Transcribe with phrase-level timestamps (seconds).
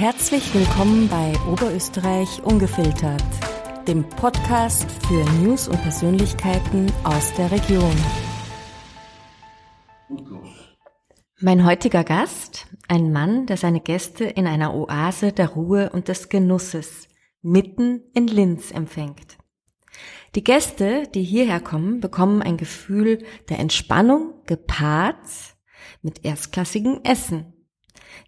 [0.00, 3.22] Herzlich willkommen bei Oberösterreich Ungefiltert,
[3.86, 7.94] dem Podcast für News und Persönlichkeiten aus der Region.
[11.38, 16.30] Mein heutiger Gast, ein Mann, der seine Gäste in einer Oase der Ruhe und des
[16.30, 17.06] Genusses
[17.42, 19.36] mitten in Linz empfängt.
[20.34, 25.28] Die Gäste, die hierher kommen, bekommen ein Gefühl der Entspannung gepaart
[26.00, 27.59] mit erstklassigem Essen.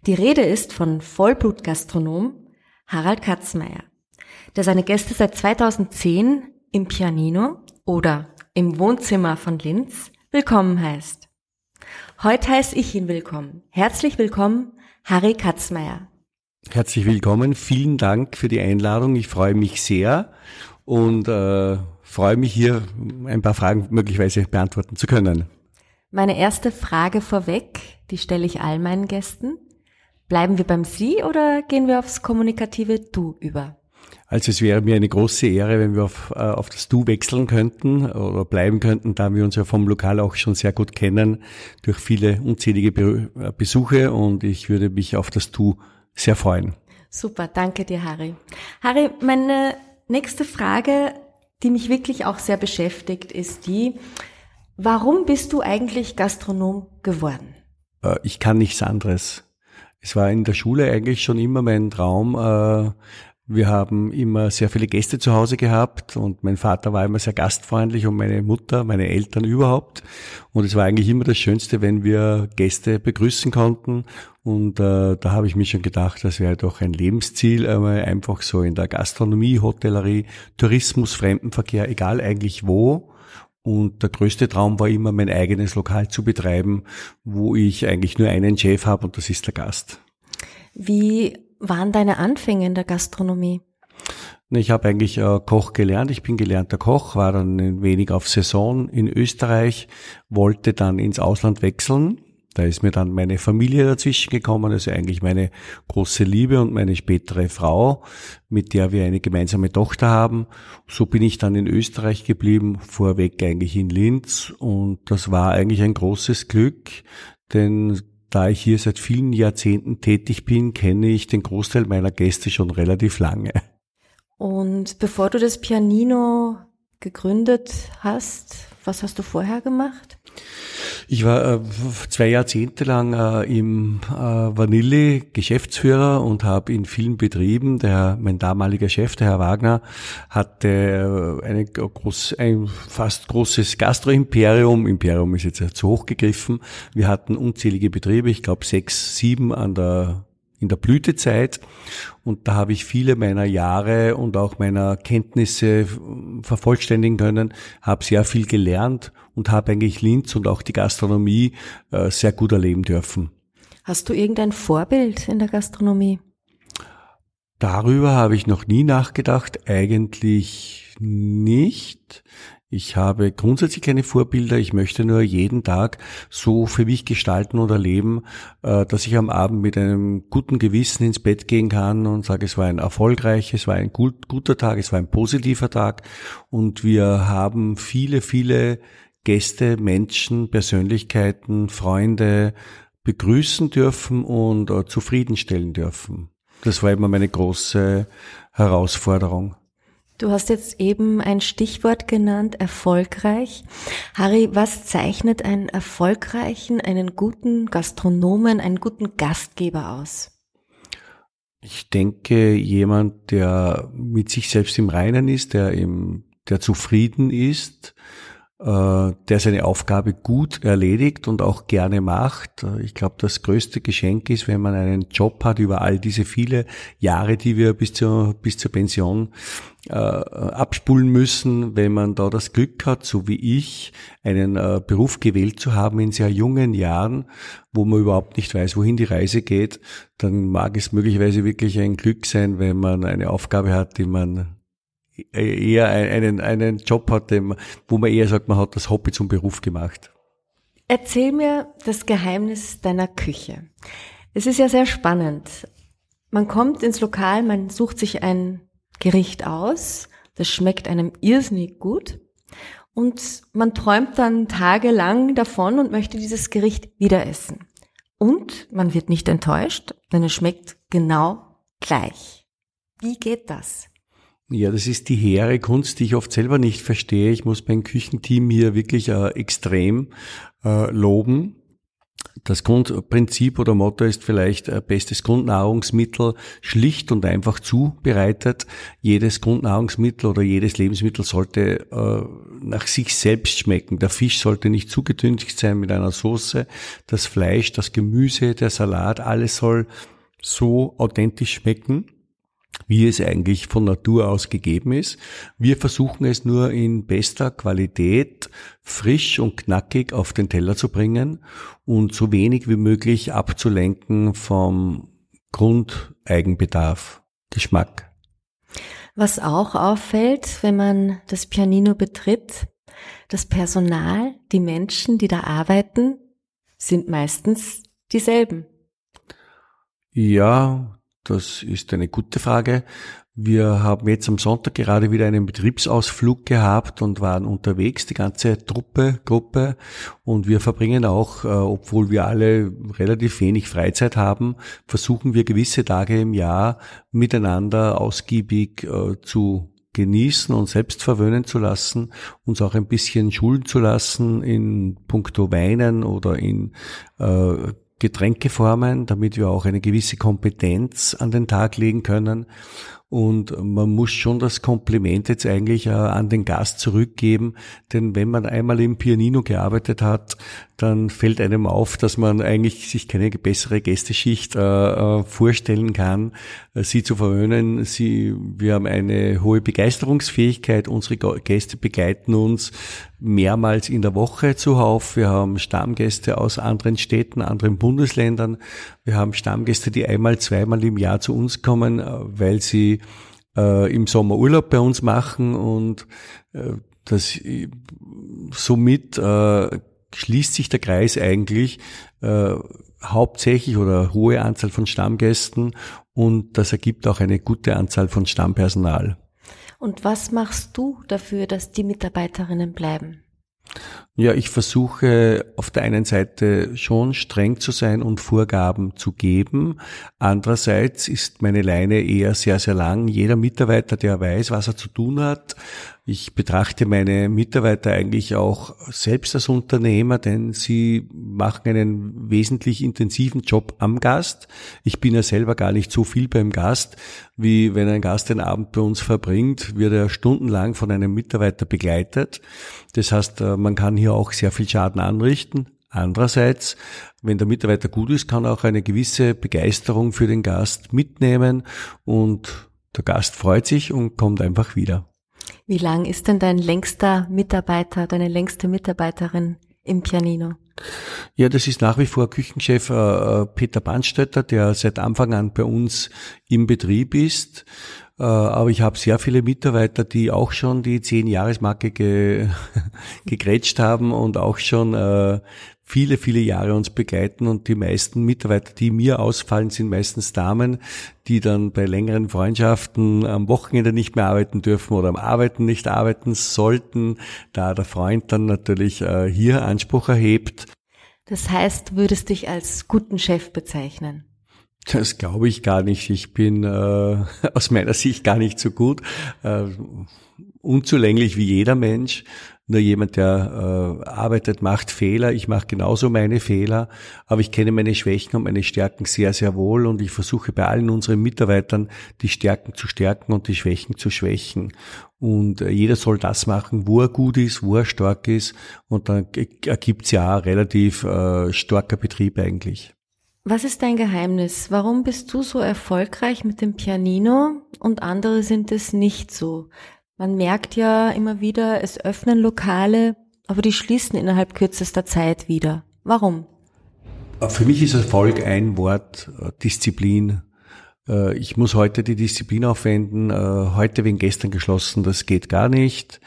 [0.05, 2.33] Die Rede ist von Vollblutgastronom
[2.87, 3.83] Harald Katzmeier,
[4.55, 11.29] der seine Gäste seit 2010 im Pianino oder im Wohnzimmer von Linz willkommen heißt.
[12.21, 13.63] Heute heiße ich ihn willkommen.
[13.69, 14.73] Herzlich willkommen,
[15.03, 16.07] Harry Katzmeier.
[16.69, 17.55] Herzlich willkommen.
[17.55, 19.15] Vielen Dank für die Einladung.
[19.15, 20.31] Ich freue mich sehr
[20.85, 22.83] und äh, freue mich hier
[23.25, 25.45] ein paar Fragen möglicherweise beantworten zu können.
[26.11, 27.79] Meine erste Frage vorweg,
[28.11, 29.57] die stelle ich all meinen Gästen.
[30.27, 33.77] Bleiben wir beim Sie oder gehen wir aufs kommunikative Du über?
[34.27, 37.45] Also es wäre mir eine große Ehre, wenn wir auf, äh, auf das Du wechseln
[37.45, 41.43] könnten oder bleiben könnten, da wir uns ja vom Lokal auch schon sehr gut kennen
[41.83, 45.77] durch viele unzählige äh, Besuche und ich würde mich auf das Du
[46.15, 46.73] sehr freuen.
[47.09, 48.35] Super, danke dir, Harry.
[48.81, 49.75] Harry, meine
[50.07, 51.13] nächste Frage,
[51.61, 53.93] die mich wirklich auch sehr beschäftigt, ist die,
[54.77, 57.53] warum bist du eigentlich Gastronom geworden?
[58.03, 59.43] Äh, ich kann nichts anderes.
[60.03, 62.35] Es war in der Schule eigentlich schon immer mein Traum.
[62.35, 62.91] Äh,
[63.47, 67.31] wir haben immer sehr viele Gäste zu Hause gehabt und mein Vater war immer sehr
[67.31, 70.03] gastfreundlich und meine Mutter, meine Eltern überhaupt.
[70.51, 74.03] Und es war eigentlich immer das Schönste, wenn wir Gäste begrüßen konnten.
[74.43, 78.61] Und äh, da habe ich mir schon gedacht, das wäre doch ein Lebensziel, einfach so
[78.61, 80.25] in der Gastronomie, Hotellerie,
[80.57, 83.12] Tourismus, Fremdenverkehr, egal eigentlich wo.
[83.63, 86.83] Und der größte Traum war immer, mein eigenes Lokal zu betreiben,
[87.23, 90.01] wo ich eigentlich nur einen Chef habe und das ist der Gast.
[90.73, 93.61] Wie waren deine Anfänge in der Gastronomie?
[94.49, 96.11] Ich habe eigentlich äh, Koch gelernt.
[96.11, 99.87] Ich bin gelernter Koch, war dann ein wenig auf Saison in Österreich,
[100.29, 102.21] wollte dann ins Ausland wechseln.
[102.53, 105.49] Da ist mir dann meine Familie dazwischen gekommen, also eigentlich meine
[105.87, 108.03] große Liebe und meine spätere Frau,
[108.49, 110.47] mit der wir eine gemeinsame Tochter haben.
[110.87, 115.81] So bin ich dann in Österreich geblieben, vorweg eigentlich in Linz und das war eigentlich
[115.81, 116.91] ein großes Glück,
[117.53, 122.49] denn da ich hier seit vielen Jahrzehnten tätig bin, kenne ich den Großteil meiner Gäste
[122.49, 123.51] schon relativ lange.
[124.37, 126.57] Und bevor du das Pianino
[126.99, 130.17] gegründet hast, was hast du vorher gemacht?
[131.07, 131.59] Ich war äh,
[132.09, 138.39] zwei Jahrzehnte lang äh, im äh, Vanille Geschäftsführer und habe in vielen Betrieben, der mein
[138.39, 139.81] damaliger Chef, der Herr Wagner,
[140.29, 144.87] hatte äh, eine groß, ein fast großes Gastroimperium.
[144.87, 146.59] Imperium ist jetzt zu hoch gegriffen.
[146.93, 150.25] Wir hatten unzählige Betriebe, ich glaube sechs, sieben an der
[150.63, 151.59] in der Blütezeit.
[152.23, 155.85] Und da habe ich viele meiner Jahre und auch meiner Kenntnisse
[156.41, 161.53] vervollständigen können, habe sehr viel gelernt und habe eigentlich Linz und auch die Gastronomie
[161.91, 163.29] äh, sehr gut erleben dürfen.
[163.83, 166.19] Hast du irgendein Vorbild in der Gastronomie?
[167.59, 172.23] Darüber habe ich noch nie nachgedacht, eigentlich nicht.
[172.73, 174.57] Ich habe grundsätzlich keine Vorbilder.
[174.57, 175.99] Ich möchte nur jeden Tag
[176.31, 178.23] so für mich gestalten oder leben,
[178.63, 182.45] äh, dass ich am Abend mit einem guten Gewissen ins Bett gehen kann und sage,
[182.45, 186.01] es war ein erfolgreiches, es war ein gut, guter Tag, es war ein positiver Tag.
[186.49, 188.79] Und wir haben viele, viele
[189.23, 192.55] Gäste, Menschen, Persönlichkeiten, Freunde
[193.03, 196.29] begrüßen dürfen und äh, zufriedenstellen dürfen.
[196.63, 198.07] Das war immer meine große
[198.51, 199.57] Herausforderung.
[200.17, 203.63] Du hast jetzt eben ein Stichwort genannt, erfolgreich.
[204.13, 210.31] Harry, was zeichnet einen erfolgreichen, einen guten Gastronomen, einen guten Gastgeber aus?
[211.61, 217.95] Ich denke, jemand, der mit sich selbst im Reinen ist, der im, der zufrieden ist,
[218.65, 222.65] der seine Aufgabe gut erledigt und auch gerne macht.
[222.81, 226.65] Ich glaube, das größte Geschenk ist, wenn man einen Job hat über all diese viele
[226.97, 229.33] Jahre, die wir bis zur, bis zur Pension
[229.89, 233.91] äh, abspulen müssen, wenn man da das Glück hat, so wie ich,
[234.23, 237.25] einen äh, Beruf gewählt zu haben in sehr jungen Jahren,
[237.73, 239.81] wo man überhaupt nicht weiß, wohin die Reise geht,
[240.17, 244.55] dann mag es möglicherweise wirklich ein Glück sein, wenn man eine Aufgabe hat, die man
[245.31, 247.31] eher einen, einen Job hat,
[247.87, 250.11] wo man eher sagt, man hat das Hobby zum Beruf gemacht.
[250.87, 253.69] Erzähl mir das Geheimnis deiner Küche.
[254.33, 255.67] Es ist ja sehr spannend.
[256.31, 258.61] Man kommt ins Lokal, man sucht sich ein
[258.99, 262.19] Gericht aus, das schmeckt einem irrsinnig gut
[262.93, 267.67] und man träumt dann tagelang davon und möchte dieses Gericht wieder essen.
[268.17, 272.47] Und man wird nicht enttäuscht, denn es schmeckt genau gleich.
[272.99, 273.87] Wie geht das?
[274.49, 277.31] Ja, das ist die hehre Kunst, die ich oft selber nicht verstehe.
[277.31, 280.09] Ich muss mein Küchenteam hier wirklich äh, extrem
[280.63, 281.55] äh, loben.
[282.43, 288.67] Das Grundprinzip oder Motto ist vielleicht äh, bestes Grundnahrungsmittel schlicht und einfach zubereitet.
[289.01, 293.99] Jedes Grundnahrungsmittel oder jedes Lebensmittel sollte äh, nach sich selbst schmecken.
[293.99, 296.67] Der Fisch sollte nicht zugetüncht sein mit einer Soße.
[297.07, 299.87] Das Fleisch, das Gemüse, der Salat, alles soll
[300.41, 302.12] so authentisch schmecken
[302.93, 305.17] wie es eigentlich von Natur aus gegeben ist.
[305.57, 308.51] Wir versuchen es nur in bester Qualität
[308.83, 311.43] frisch und knackig auf den Teller zu bringen
[311.85, 315.07] und so wenig wie möglich abzulenken vom
[315.51, 318.11] Grundeigenbedarf, Geschmack.
[319.15, 322.67] Was auch auffällt, wenn man das Pianino betritt,
[323.27, 326.19] das Personal, die Menschen, die da arbeiten,
[326.77, 327.81] sind meistens
[328.11, 328.67] dieselben.
[330.11, 332.83] Ja, das ist eine gute Frage.
[333.35, 338.63] Wir haben jetzt am Sonntag gerade wieder einen Betriebsausflug gehabt und waren unterwegs, die ganze
[338.63, 339.75] Truppe, Gruppe.
[340.23, 344.55] Und wir verbringen auch, äh, obwohl wir alle relativ wenig Freizeit haben,
[344.85, 346.77] versuchen wir gewisse Tage im Jahr
[347.11, 352.13] miteinander ausgiebig äh, zu genießen und selbst verwöhnen zu lassen,
[352.45, 356.73] uns auch ein bisschen schulen zu lassen in puncto Weinen oder in
[357.19, 357.73] äh,
[358.03, 362.47] Getränkeformen, damit wir auch eine gewisse Kompetenz an den Tag legen können.
[363.07, 367.53] Und man muss schon das Kompliment jetzt eigentlich äh, an den Gast zurückgeben,
[367.93, 370.35] denn wenn man einmal im Pianino gearbeitet hat,
[370.83, 376.33] dann fällt einem auf, dass man eigentlich sich keine bessere Gästeschicht äh, äh, vorstellen kann,
[376.73, 377.85] äh, sie zu verwöhnen.
[377.85, 380.89] Sie, wir haben eine hohe Begeisterungsfähigkeit.
[380.89, 382.73] Unsere Gäste begleiten uns
[383.17, 385.15] mehrmals in der Woche zuhauf.
[385.15, 388.57] Wir haben Stammgäste aus anderen Städten, anderen Bundesländern.
[389.05, 392.99] Wir haben Stammgäste, die einmal, zweimal im Jahr zu uns kommen, äh, weil sie
[393.55, 396.07] äh, im Sommer Urlaub bei uns machen und
[396.51, 396.73] äh,
[397.05, 397.39] das
[398.51, 399.79] somit äh,
[400.15, 401.79] schließt sich der Kreis eigentlich
[402.21, 402.55] äh,
[403.03, 405.75] hauptsächlich oder hohe Anzahl von Stammgästen
[406.13, 409.17] und das ergibt auch eine gute Anzahl von Stammpersonal.
[409.79, 413.23] Und was machst du dafür, dass die Mitarbeiterinnen bleiben?
[414.15, 419.79] Ja, ich versuche auf der einen Seite schon streng zu sein und Vorgaben zu geben.
[420.19, 423.07] Andererseits ist meine Leine eher sehr, sehr lang.
[423.07, 425.55] Jeder Mitarbeiter, der weiß, was er zu tun hat.
[426.05, 433.39] Ich betrachte meine Mitarbeiter eigentlich auch selbst als Unternehmer, denn sie machen einen wesentlich intensiven
[433.39, 434.49] Job am Gast.
[434.83, 436.97] Ich bin ja selber gar nicht so viel beim Gast,
[437.37, 441.65] wie wenn ein Gast den Abend bei uns verbringt, wird er stundenlang von einem Mitarbeiter
[441.65, 442.41] begleitet.
[442.91, 445.67] Das heißt, man kann hier auch sehr viel Schaden anrichten.
[445.89, 446.75] Andererseits,
[447.21, 451.63] wenn der Mitarbeiter gut ist, kann er auch eine gewisse Begeisterung für den Gast mitnehmen
[452.03, 455.07] und der Gast freut sich und kommt einfach wieder.
[455.65, 460.53] Wie lang ist denn dein längster Mitarbeiter, deine längste Mitarbeiterin im Pianino?
[461.35, 465.53] Ja, das ist nach wie vor Küchenchef äh, äh Peter Bandstötter, der seit Anfang an
[465.53, 466.09] bei uns
[466.47, 467.65] im Betrieb ist.
[468.19, 472.49] Äh, aber ich habe sehr viele Mitarbeiter, die auch schon die zehn Jahresmarke ge
[473.25, 475.39] gegrätscht haben und auch schon äh,
[475.83, 480.79] viele, viele Jahre uns begleiten und die meisten Mitarbeiter, die mir ausfallen, sind meistens Damen,
[481.27, 485.87] die dann bei längeren Freundschaften am Wochenende nicht mehr arbeiten dürfen oder am Arbeiten nicht
[485.87, 487.17] arbeiten sollten,
[487.51, 490.65] da der Freund dann natürlich äh, hier Anspruch erhebt.
[491.25, 494.25] Das heißt, du würdest dich als guten Chef bezeichnen?
[494.91, 496.09] Das glaube ich gar nicht.
[496.09, 496.67] Ich bin äh,
[497.53, 499.01] aus meiner Sicht gar nicht so gut.
[499.43, 499.65] Äh,
[500.61, 502.23] unzulänglich wie jeder Mensch.
[502.65, 505.33] Nur jemand, der äh, arbeitet, macht Fehler.
[505.33, 506.87] Ich mache genauso meine Fehler,
[507.25, 510.65] aber ich kenne meine Schwächen und meine Stärken sehr, sehr wohl und ich versuche bei
[510.65, 511.89] allen unseren Mitarbeitern
[512.21, 514.71] die Stärken zu stärken und die Schwächen zu schwächen.
[515.19, 518.55] Und äh, jeder soll das machen, wo er gut ist, wo er stark ist
[518.87, 519.27] und dann
[519.65, 522.93] ergibt's ja relativ äh, starker Betrieb eigentlich.
[523.45, 524.71] Was ist dein Geheimnis?
[524.71, 529.67] Warum bist du so erfolgreich mit dem Pianino und andere sind es nicht so?
[530.17, 533.15] Man merkt ja immer wieder, es öffnen Lokale,
[533.47, 535.83] aber die schließen innerhalb kürzester Zeit wieder.
[536.03, 536.45] Warum?
[537.49, 540.43] Für mich ist Erfolg ein Wort, äh, Disziplin.
[541.09, 543.31] Äh, ich muss heute die Disziplin aufwenden.
[543.31, 546.21] Äh, heute wegen gestern geschlossen, das geht gar nicht.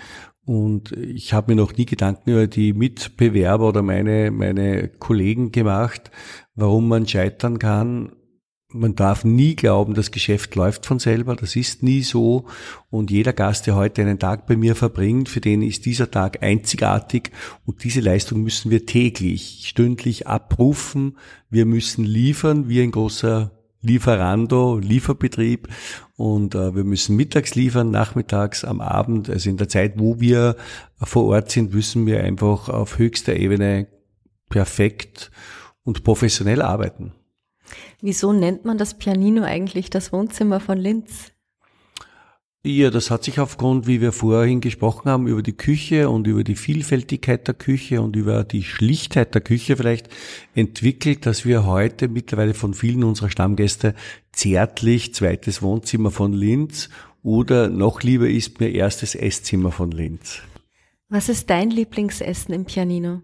[0.45, 6.11] Und ich habe mir noch nie Gedanken über die Mitbewerber oder meine, meine Kollegen gemacht,
[6.57, 8.16] warum man scheitern kann.
[8.79, 11.37] Man darf nie glauben, das Geschäft läuft von selber.
[11.37, 12.47] Das ist nie so.
[12.91, 16.43] Und jeder Gast, der heute einen Tag bei mir verbringt, für den ist dieser Tag
[16.43, 17.31] einzigartig.
[17.65, 21.17] Und diese Leistung müssen wir täglich, stündlich abrufen.
[21.51, 23.51] Wir müssen liefern wie ein großer
[23.83, 25.69] Lieferando, Lieferbetrieb
[26.17, 30.57] und äh, wir müssen mittags liefern, nachmittags, am Abend, also in der Zeit, wo wir
[31.01, 33.87] vor Ort sind, müssen wir einfach auf höchster Ebene
[34.49, 35.31] perfekt
[35.85, 37.13] und professionell arbeiten.
[38.01, 41.33] Wieso nennt man das Pianino eigentlich das Wohnzimmer von Linz?
[42.69, 46.43] Ja, das hat sich aufgrund, wie wir vorhin gesprochen haben, über die Küche und über
[46.43, 50.09] die Vielfältigkeit der Küche und über die Schlichtheit der Küche vielleicht
[50.57, 53.95] entwickelt, dass wir heute mittlerweile von vielen unserer Stammgäste
[54.33, 56.89] zärtlich zweites Wohnzimmer von Linz
[57.23, 60.41] oder noch lieber ist mir erstes Esszimmer von Linz.
[61.09, 63.23] Was ist dein Lieblingsessen im Pianino?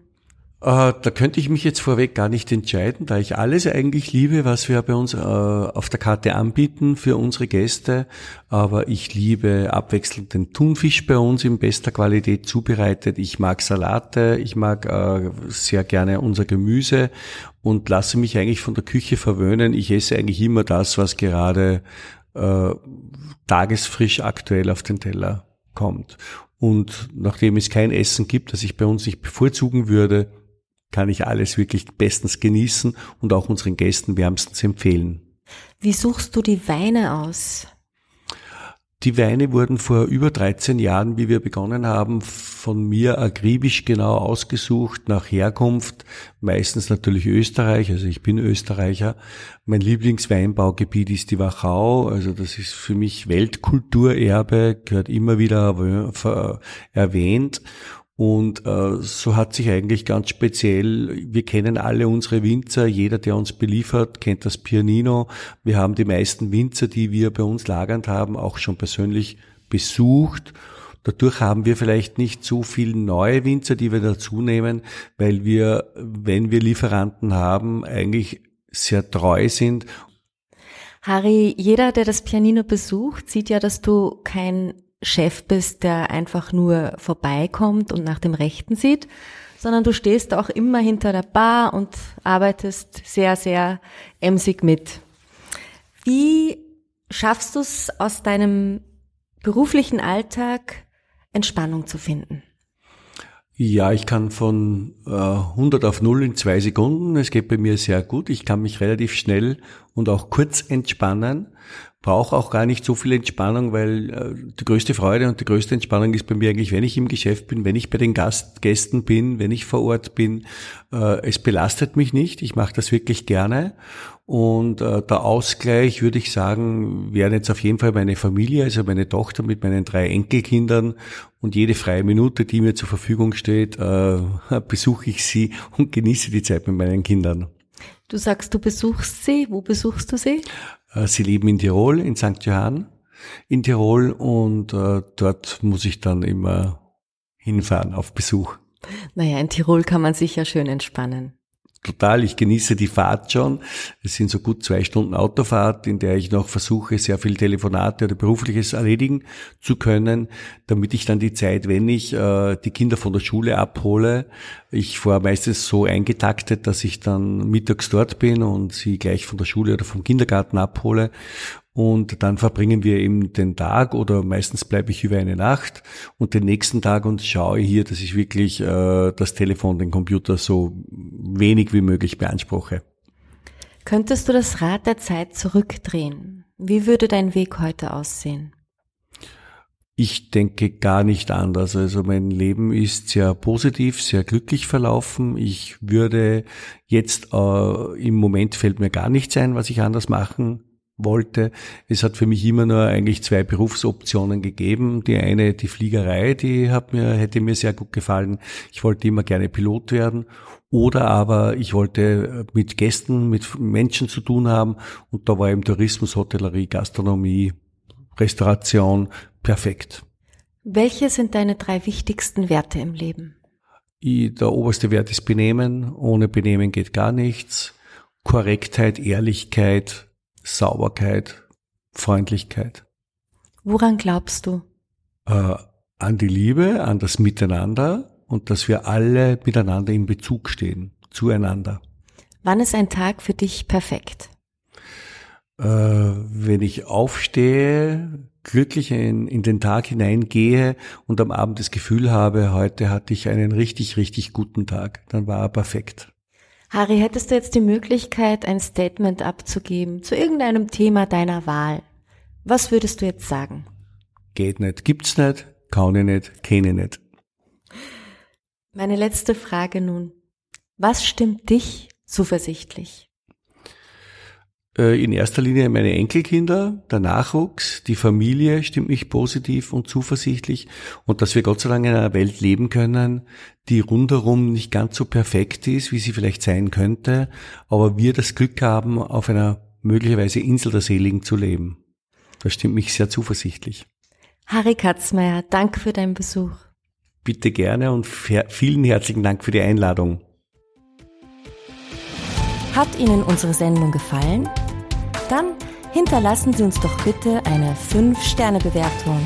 [0.63, 4.45] Äh, da könnte ich mich jetzt vorweg gar nicht entscheiden, da ich alles eigentlich liebe,
[4.45, 8.07] was wir bei uns äh, auf der Karte anbieten für unsere Gäste.
[8.47, 13.19] Aber ich liebe abwechselnd den Thunfisch bei uns in bester Qualität zubereitet.
[13.19, 17.09] Ich mag Salate, ich mag äh, sehr gerne unser Gemüse
[17.61, 19.73] und lasse mich eigentlich von der Küche verwöhnen.
[19.73, 21.83] Ich esse eigentlich immer das, was gerade
[23.45, 26.17] tagesfrisch aktuell auf den Teller kommt.
[26.57, 30.31] Und nachdem es kein Essen gibt, das ich bei uns nicht bevorzugen würde,
[30.93, 35.21] kann ich alles wirklich bestens genießen und auch unseren Gästen wärmstens empfehlen.
[35.81, 37.67] Wie suchst du die Weine aus?
[39.03, 44.15] Die Weine wurden vor über 13 Jahren, wie wir begonnen haben, von mir akribisch genau
[44.15, 46.05] ausgesucht nach Herkunft,
[46.39, 49.17] meistens natürlich Österreich, also ich bin Österreicher.
[49.65, 55.75] Mein Lieblingsweinbaugebiet ist die Wachau, also das ist für mich Weltkulturerbe, gehört immer wieder
[56.93, 57.61] erwähnt.
[58.25, 63.35] Und äh, so hat sich eigentlich ganz speziell, wir kennen alle unsere Winzer, jeder, der
[63.35, 65.27] uns beliefert, kennt das Pianino.
[65.65, 70.53] Wir haben die meisten Winzer, die wir bei uns lagernd haben, auch schon persönlich besucht.
[71.03, 74.83] Dadurch haben wir vielleicht nicht so viele neue Winzer, die wir dazu nehmen,
[75.17, 78.39] weil wir, wenn wir Lieferanten haben, eigentlich
[78.71, 79.85] sehr treu sind.
[81.01, 86.51] Harry, jeder, der das Pianino besucht, sieht ja, dass du kein Chef bist, der einfach
[86.51, 89.07] nur vorbeikommt und nach dem Rechten sieht,
[89.57, 91.89] sondern du stehst auch immer hinter der Bar und
[92.23, 93.79] arbeitest sehr, sehr
[94.19, 95.01] emsig mit.
[96.03, 96.57] Wie
[97.09, 98.81] schaffst du es aus deinem
[99.43, 100.85] beruflichen Alltag
[101.31, 102.43] Entspannung zu finden?
[103.55, 107.15] Ja, ich kann von äh, 100 auf 0 in zwei Sekunden.
[107.17, 108.29] Es geht bei mir sehr gut.
[108.29, 109.57] Ich kann mich relativ schnell
[109.93, 111.52] und auch kurz entspannen
[112.03, 115.73] brauche auch gar nicht so viel Entspannung, weil äh, die größte Freude und die größte
[115.73, 118.61] Entspannung ist bei mir eigentlich, wenn ich im Geschäft bin, wenn ich bei den Gast,
[118.61, 120.45] Gästen bin, wenn ich vor Ort bin.
[120.91, 122.41] Äh, es belastet mich nicht.
[122.41, 123.73] Ich mache das wirklich gerne.
[124.25, 128.83] Und äh, der Ausgleich, würde ich sagen, wäre jetzt auf jeden Fall meine Familie, also
[128.83, 130.95] meine Tochter mit meinen drei Enkelkindern.
[131.39, 133.77] Und jede freie Minute, die mir zur Verfügung steht,
[134.67, 137.47] besuche ich sie und genieße die Zeit mit meinen Kindern.
[138.07, 139.47] Du sagst, du besuchst sie.
[139.49, 140.41] Wo besuchst du sie?
[140.93, 142.43] Äh, sie leben in Tirol, in St.
[142.45, 142.87] Johann
[143.47, 146.95] in Tirol und äh, dort muss ich dann immer
[147.37, 148.57] hinfahren auf Besuch.
[149.15, 151.37] Naja, in Tirol kann man sich ja schön entspannen
[151.83, 152.23] total.
[152.23, 153.59] Ich genieße die Fahrt schon.
[154.01, 158.05] Es sind so gut zwei Stunden Autofahrt, in der ich noch versuche, sehr viel Telefonate
[158.05, 159.23] oder berufliches erledigen
[159.61, 160.29] zu können,
[160.67, 164.25] damit ich dann die Zeit, wenn ich äh, die Kinder von der Schule abhole,
[164.71, 169.37] ich fahre meistens so eingetaktet, dass ich dann mittags dort bin und sie gleich von
[169.37, 171.11] der Schule oder vom Kindergarten abhole
[171.73, 175.81] und dann verbringen wir eben den Tag oder meistens bleibe ich über eine Nacht
[176.19, 180.37] und den nächsten Tag und schaue hier, dass ich wirklich äh, das Telefon, den Computer
[180.37, 182.83] so wenig wie möglich beanspruche.
[183.85, 186.45] Könntest du das Rad der Zeit zurückdrehen?
[186.59, 188.53] Wie würde dein Weg heute aussehen?
[189.95, 191.75] Ich denke gar nicht anders.
[191.75, 195.37] Also mein Leben ist sehr positiv, sehr glücklich verlaufen.
[195.37, 196.45] Ich würde
[196.85, 200.63] jetzt äh, im Moment fällt mir gar nichts ein, was ich anders machen
[200.97, 201.51] wollte.
[201.87, 205.03] Es hat für mich immer nur eigentlich zwei Berufsoptionen gegeben.
[205.03, 208.39] Die eine, die Fliegerei, die hat mir, hätte mir sehr gut gefallen.
[208.71, 210.25] Ich wollte immer gerne Pilot werden.
[210.69, 214.77] Oder aber ich wollte mit Gästen, mit Menschen zu tun haben.
[215.11, 217.53] Und da war eben Tourismus, Hotellerie, Gastronomie,
[218.19, 219.09] Restauration
[219.43, 220.03] perfekt.
[220.63, 223.35] Welche sind deine drei wichtigsten Werte im Leben?
[224.01, 225.93] Der oberste Wert ist Benehmen.
[225.93, 227.73] Ohne Benehmen geht gar nichts.
[228.23, 230.07] Korrektheit, Ehrlichkeit,
[230.43, 231.43] Sauberkeit,
[231.93, 232.85] Freundlichkeit.
[233.63, 234.61] Woran glaubst du?
[235.25, 235.55] Äh,
[235.99, 241.81] an die Liebe, an das Miteinander und dass wir alle miteinander in Bezug stehen, zueinander.
[242.43, 244.29] Wann ist ein Tag für dich perfekt?
[245.59, 252.11] Äh, wenn ich aufstehe, glücklich in, in den Tag hineingehe und am Abend das Gefühl
[252.11, 256.12] habe, heute hatte ich einen richtig, richtig guten Tag, dann war er perfekt.
[256.73, 261.83] Harry, hättest du jetzt die Möglichkeit, ein Statement abzugeben zu irgendeinem Thema deiner Wahl?
[262.45, 263.67] Was würdest du jetzt sagen?
[264.33, 266.99] Geht nicht, gibt's nicht, kann ich nicht, kenne ich nicht.
[268.71, 270.13] Meine letzte Frage nun.
[270.77, 273.12] Was stimmt dich zuversichtlich?
[274.77, 280.67] Äh, in erster Linie meine Enkelkinder, der Nachwuchs, die Familie stimmt mich positiv und zuversichtlich
[281.05, 283.27] und dass wir Gott sei Dank in einer Welt leben können,
[283.69, 287.29] die rundherum nicht ganz so perfekt ist, wie sie vielleicht sein könnte,
[287.67, 291.77] aber wir das Glück haben, auf einer möglicherweise Insel der Seligen zu leben.
[292.41, 293.85] Das stimmt mich sehr zuversichtlich.
[294.47, 296.51] Harry Katzmeier, danke für deinen Besuch.
[297.23, 300.21] Bitte gerne und vielen herzlichen Dank für die Einladung.
[302.75, 304.49] Hat Ihnen unsere Sendung gefallen?
[305.33, 305.55] Dann
[305.93, 309.19] hinterlassen Sie uns doch bitte eine 5-Sterne-Bewertung